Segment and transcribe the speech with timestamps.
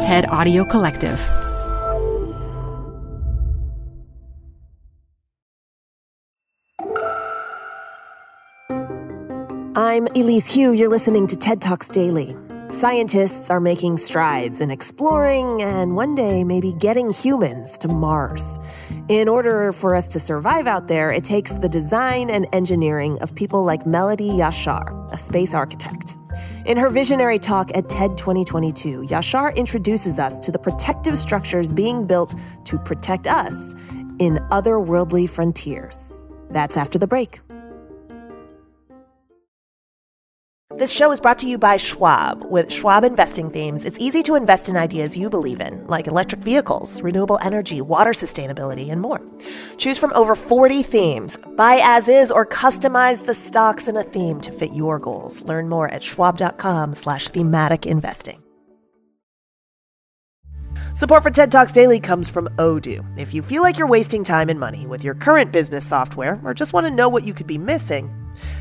[0.00, 1.18] TED Audio Collective.
[9.76, 10.72] I'm Elise Hu.
[10.72, 12.36] You're listening to TED Talks Daily.
[12.70, 18.60] Scientists are making strides in exploring and one day maybe getting humans to Mars.
[19.08, 23.34] In order for us to survive out there, it takes the design and engineering of
[23.34, 26.16] people like Melodie Yashar, a space architect.
[26.66, 32.06] In her visionary talk at TED 2022, Yashar introduces us to the protective structures being
[32.06, 33.54] built to protect us
[34.18, 36.14] in otherworldly frontiers.
[36.50, 37.40] That's after the break.
[40.78, 42.44] This show is brought to you by Schwab.
[42.52, 46.40] With Schwab investing themes, it's easy to invest in ideas you believe in, like electric
[46.40, 49.20] vehicles, renewable energy, water sustainability, and more.
[49.76, 51.36] Choose from over 40 themes.
[51.56, 55.42] Buy as is or customize the stocks in a theme to fit your goals.
[55.42, 58.40] Learn more at schwab.com slash thematic investing.
[60.94, 63.04] Support for TED Talks Daily comes from Odoo.
[63.18, 66.54] If you feel like you're wasting time and money with your current business software or
[66.54, 68.12] just want to know what you could be missing,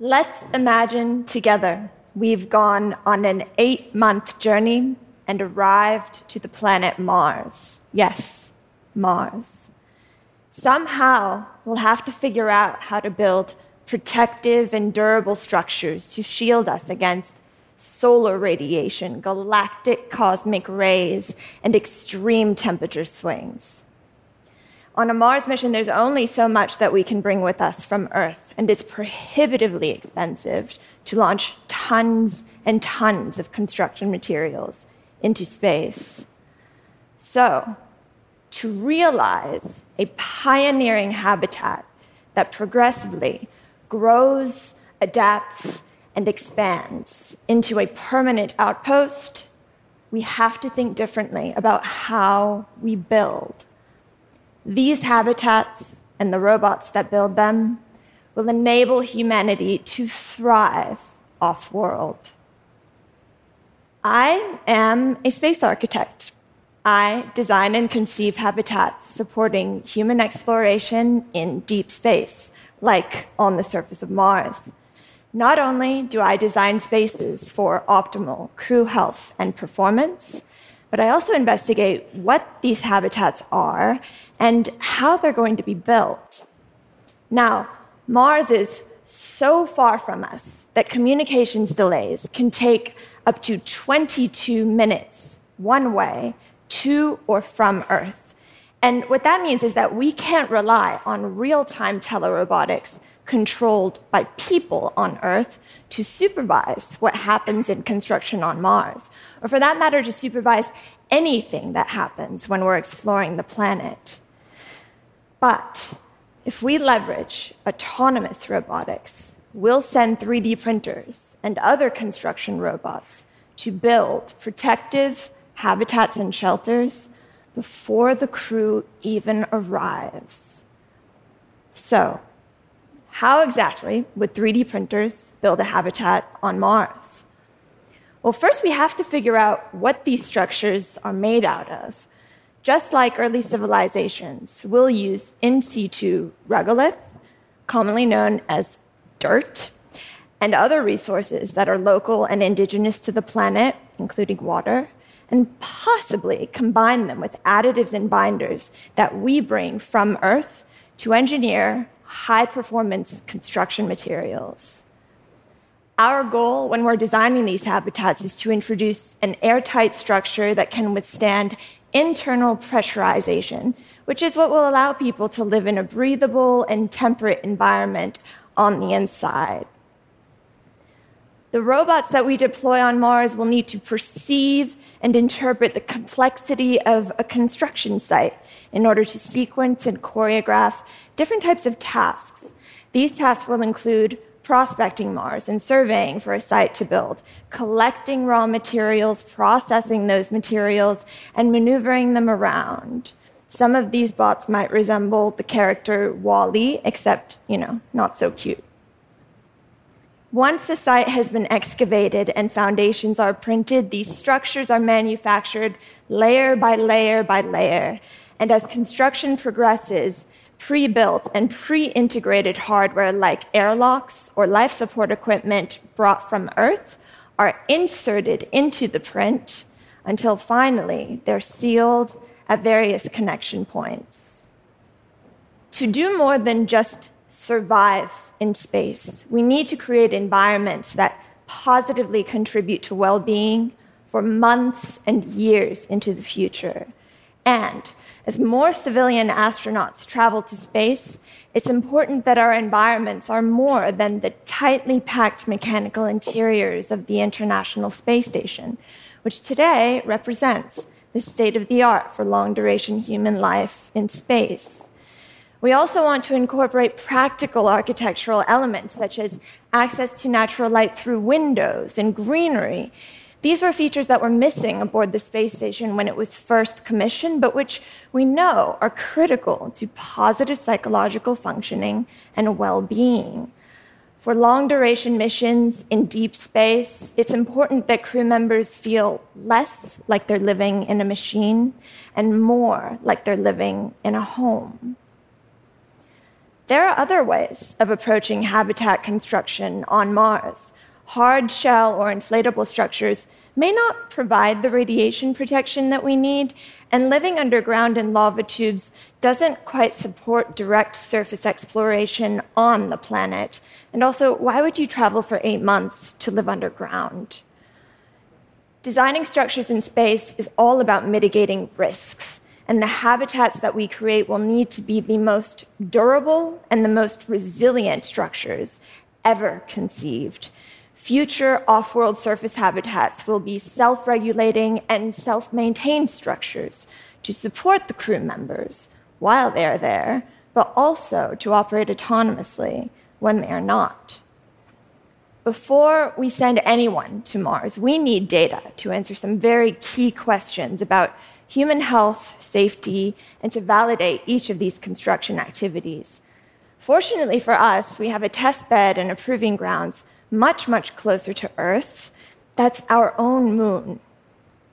[0.00, 4.94] Let's imagine together we've gone on an eight month journey
[5.26, 7.80] and arrived to the planet Mars.
[7.92, 8.50] Yes,
[8.94, 9.70] Mars.
[10.52, 13.56] Somehow we'll have to figure out how to build
[13.86, 17.40] protective and durable structures to shield us against
[17.76, 23.82] solar radiation, galactic cosmic rays, and extreme temperature swings.
[24.98, 28.08] On a Mars mission, there's only so much that we can bring with us from
[28.10, 34.86] Earth, and it's prohibitively expensive to launch tons and tons of construction materials
[35.22, 36.26] into space.
[37.20, 37.76] So,
[38.50, 41.84] to realize a pioneering habitat
[42.34, 43.48] that progressively
[43.88, 45.82] grows, adapts,
[46.16, 49.46] and expands into a permanent outpost,
[50.10, 53.64] we have to think differently about how we build.
[54.64, 57.80] These habitats and the robots that build them
[58.34, 61.00] will enable humanity to thrive
[61.40, 62.30] off world.
[64.04, 66.32] I am a space architect.
[66.84, 74.02] I design and conceive habitats supporting human exploration in deep space, like on the surface
[74.02, 74.72] of Mars.
[75.32, 80.42] Not only do I design spaces for optimal crew health and performance,
[80.90, 84.00] but I also investigate what these habitats are
[84.38, 86.46] and how they're going to be built.
[87.30, 87.68] Now,
[88.06, 95.38] Mars is so far from us that communications delays can take up to 22 minutes
[95.56, 96.34] one way
[96.68, 98.34] to or from Earth.
[98.80, 104.24] And what that means is that we can't rely on real time telerobotics controlled by
[104.36, 109.10] people on Earth to supervise what happens in construction on Mars,
[109.42, 110.72] or for that matter, to supervise
[111.10, 114.18] anything that happens when we're exploring the planet.
[115.40, 115.94] But
[116.44, 123.24] if we leverage autonomous robotics, we'll send 3D printers and other construction robots
[123.56, 127.08] to build protective habitats and shelters
[127.54, 130.62] before the crew even arrives.
[131.74, 132.20] So,
[133.18, 137.24] how exactly would 3D printers build a habitat on Mars?
[138.22, 142.06] Well, first we have to figure out what these structures are made out of.
[142.62, 146.96] Just like early civilizations, we'll use in situ regolith,
[147.66, 148.78] commonly known as
[149.18, 149.72] dirt,
[150.40, 154.90] and other resources that are local and indigenous to the planet, including water,
[155.28, 160.62] and possibly combine them with additives and binders that we bring from Earth
[160.98, 164.80] to engineer high performance construction materials.
[165.98, 170.94] Our goal when we're designing these habitats is to introduce an airtight structure that can
[170.94, 171.56] withstand
[171.92, 173.74] internal pressurization,
[174.06, 178.18] which is what will allow people to live in a breathable and temperate environment
[178.56, 179.66] on the inside.
[181.50, 186.78] The robots that we deploy on Mars will need to perceive and interpret the complexity
[186.82, 188.34] of a construction site
[188.70, 190.82] in order to sequence and choreograph
[191.16, 192.44] different types of tasks.
[192.92, 198.46] These tasks will include prospecting Mars and surveying for a site to build, collecting raw
[198.46, 203.12] materials, processing those materials, and maneuvering them around.
[203.48, 208.62] Some of these bots might resemble the character WALL-E, except, you know, not so cute.
[210.32, 215.74] Once the site has been excavated and foundations are printed, these structures are manufactured
[216.10, 217.98] layer by layer by layer.
[218.38, 220.26] And as construction progresses,
[220.58, 226.98] pre built and pre integrated hardware like airlocks or life support equipment brought from Earth
[227.38, 229.64] are inserted into the print
[230.04, 232.20] until finally they're sealed
[232.50, 234.42] at various connection points.
[235.72, 238.10] To do more than just survive
[238.40, 239.24] in space.
[239.28, 243.72] We need to create environments that positively contribute to well being
[244.10, 246.86] for months and years into the future.
[247.44, 247.92] And
[248.26, 251.18] as more civilian astronauts travel to space,
[251.54, 257.20] it's important that our environments are more than the tightly packed mechanical interiors of the
[257.22, 258.76] International Space Station,
[259.22, 264.84] which today represents the state of the art for long duration human life in space.
[265.60, 269.40] We also want to incorporate practical architectural elements such as
[269.72, 272.92] access to natural light through windows and greenery.
[273.42, 277.40] These were features that were missing aboard the space station when it was first commissioned,
[277.40, 277.82] but which
[278.12, 282.06] we know are critical to positive psychological functioning
[282.36, 283.50] and well being.
[284.20, 290.28] For long duration missions in deep space, it's important that crew members feel less like
[290.28, 291.74] they're living in a machine
[292.14, 294.96] and more like they're living in a home.
[296.68, 300.70] There are other ways of approaching habitat construction on Mars.
[301.06, 303.26] Hard shell or inflatable structures
[303.56, 306.52] may not provide the radiation protection that we need,
[306.92, 308.90] and living underground in lava tubes
[309.22, 313.62] doesn't quite support direct surface exploration on the planet.
[313.94, 317.38] And also, why would you travel for eight months to live underground?
[318.82, 324.28] Designing structures in space is all about mitigating risks and the habitats that we create
[324.28, 328.78] will need to be the most durable and the most resilient structures
[329.24, 330.50] ever conceived.
[330.94, 336.86] Future off world surface habitats will be self regulating and self maintained structures
[337.22, 338.88] to support the crew members
[339.18, 344.20] while they are there, but also to operate autonomously when they are not.
[345.42, 350.82] Before we send anyone to Mars, we need data to answer some very key questions
[350.82, 351.16] about
[351.48, 356.20] human health, safety, and to validate each of these construction activities.
[356.78, 361.32] Fortunately for us, we have a test bed and a proving grounds much, much closer
[361.32, 362.10] to Earth.
[362.54, 363.98] That's our own moon.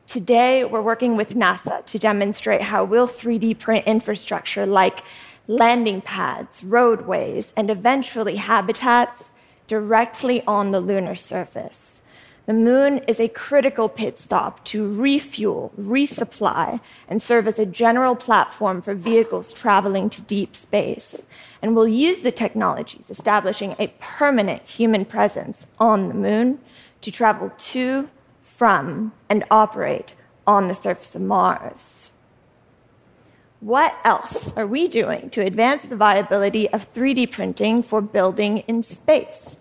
[0.05, 4.99] Today, we're working with NASA to demonstrate how we'll 3D print infrastructure like
[5.47, 9.31] landing pads, roadways, and eventually habitats
[9.67, 11.94] directly on the lunar surface.
[12.45, 18.15] The moon is a critical pit stop to refuel, resupply, and serve as a general
[18.15, 21.23] platform for vehicles traveling to deep space.
[21.61, 26.59] And we'll use the technologies establishing a permanent human presence on the moon
[27.01, 28.09] to travel to,
[28.43, 30.13] from, and operate
[30.45, 32.11] on the surface of Mars.
[33.59, 38.83] What else are we doing to advance the viability of 3D printing for building in
[38.83, 39.57] space?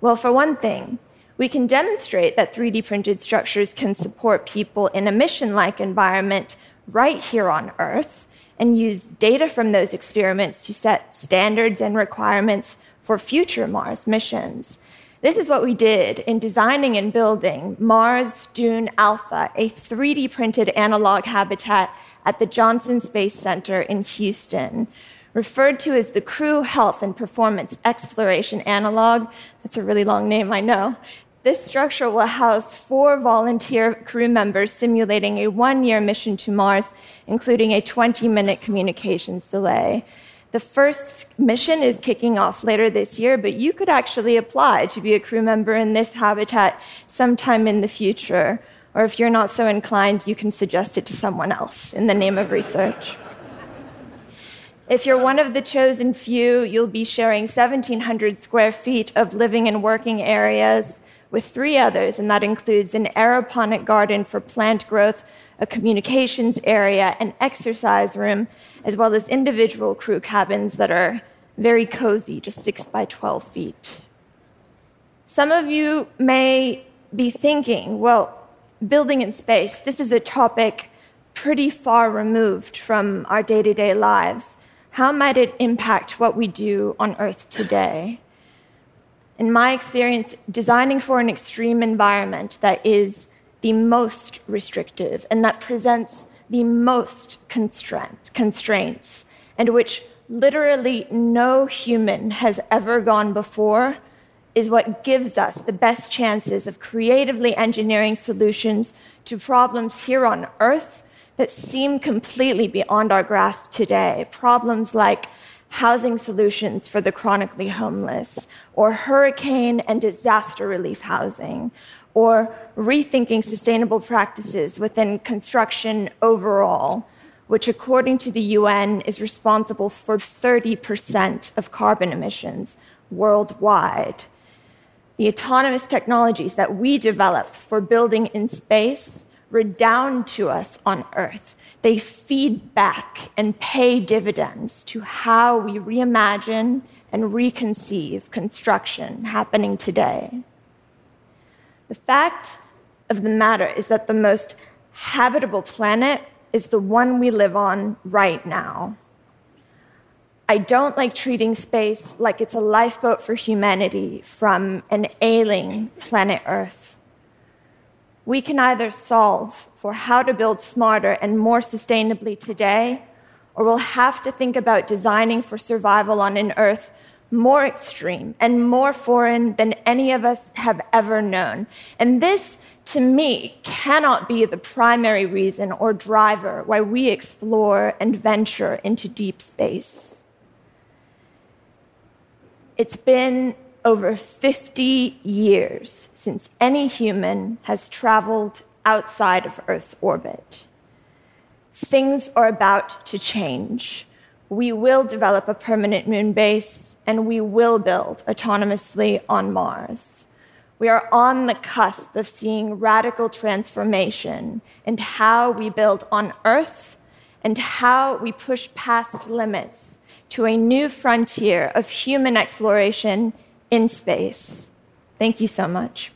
[0.00, 0.98] Well, for one thing,
[1.36, 6.56] we can demonstrate that 3D printed structures can support people in a mission like environment
[6.86, 8.26] right here on Earth
[8.58, 14.78] and use data from those experiments to set standards and requirements for future Mars missions.
[15.22, 20.68] This is what we did in designing and building Mars Dune Alpha, a 3D printed
[20.70, 21.90] analog habitat
[22.24, 24.86] at the Johnson Space Center in Houston
[25.34, 29.28] referred to as the Crew Health and Performance Exploration Analog.
[29.62, 30.96] That's a really long name, I know.
[31.44, 36.86] This structure will house four volunteer crew members simulating a one year mission to Mars,
[37.26, 40.06] including a 20 minute communications delay.
[40.52, 45.02] The first mission is kicking off later this year, but you could actually apply to
[45.02, 48.58] be a crew member in this habitat sometime in the future.
[48.94, 52.14] Or if you're not so inclined, you can suggest it to someone else in the
[52.14, 53.18] name of research.
[54.88, 59.68] If you're one of the chosen few, you'll be sharing 1,700 square feet of living
[59.68, 61.00] and working areas
[61.34, 65.24] with three others, and that includes an aeroponic garden for plant growth,
[65.58, 68.46] a communications area, an exercise room,
[68.84, 71.20] as well as individual crew cabins that are
[71.58, 74.02] very cozy, just 6 by 12 feet.
[75.26, 78.48] Some of you may be thinking, well,
[78.86, 80.88] building in space, this is a topic
[81.34, 84.56] pretty far removed from our day to day lives.
[84.90, 88.20] How might it impact what we do on Earth today?
[89.38, 93.28] In my experience, designing for an extreme environment that is
[93.62, 99.24] the most restrictive and that presents the most constraint, constraints,
[99.58, 103.96] and which literally no human has ever gone before,
[104.54, 110.46] is what gives us the best chances of creatively engineering solutions to problems here on
[110.60, 111.02] Earth
[111.36, 114.28] that seem completely beyond our grasp today.
[114.30, 115.26] Problems like
[115.74, 121.72] housing solutions for the chronically homeless, or hurricane and disaster relief housing,
[122.14, 127.08] or rethinking sustainable practices within construction overall,
[127.48, 132.76] which, according to the UN, is responsible for 30% of carbon emissions
[133.10, 134.22] worldwide.
[135.16, 139.23] The autonomous technologies that we develop for building in space
[139.54, 141.54] redound to us on Earth.
[141.82, 146.82] They feed back and pay dividends to how we reimagine
[147.12, 150.42] and reconceive construction happening today.
[151.88, 152.58] The fact
[153.08, 154.56] of the matter is that the most
[154.90, 158.96] habitable planet is the one we live on right now.
[160.48, 166.42] I don't like treating space like it's a lifeboat for humanity from an ailing planet
[166.44, 166.96] Earth.
[168.26, 173.02] We can either solve for how to build smarter and more sustainably today,
[173.54, 176.90] or we'll have to think about designing for survival on an Earth
[177.30, 181.66] more extreme and more foreign than any of us have ever known.
[181.98, 188.16] And this, to me, cannot be the primary reason or driver why we explore and
[188.16, 190.22] venture into deep space.
[192.76, 193.54] It's been
[193.84, 200.66] over 50 years since any human has traveled outside of Earth's orbit.
[201.74, 204.06] Things are about to change.
[204.48, 210.24] We will develop a permanent moon base and we will build autonomously on Mars.
[210.78, 216.96] We are on the cusp of seeing radical transformation in how we build on Earth
[217.42, 219.92] and how we push past limits
[220.30, 223.32] to a new frontier of human exploration
[223.74, 224.70] in space.
[225.18, 226.12] Thank you so much.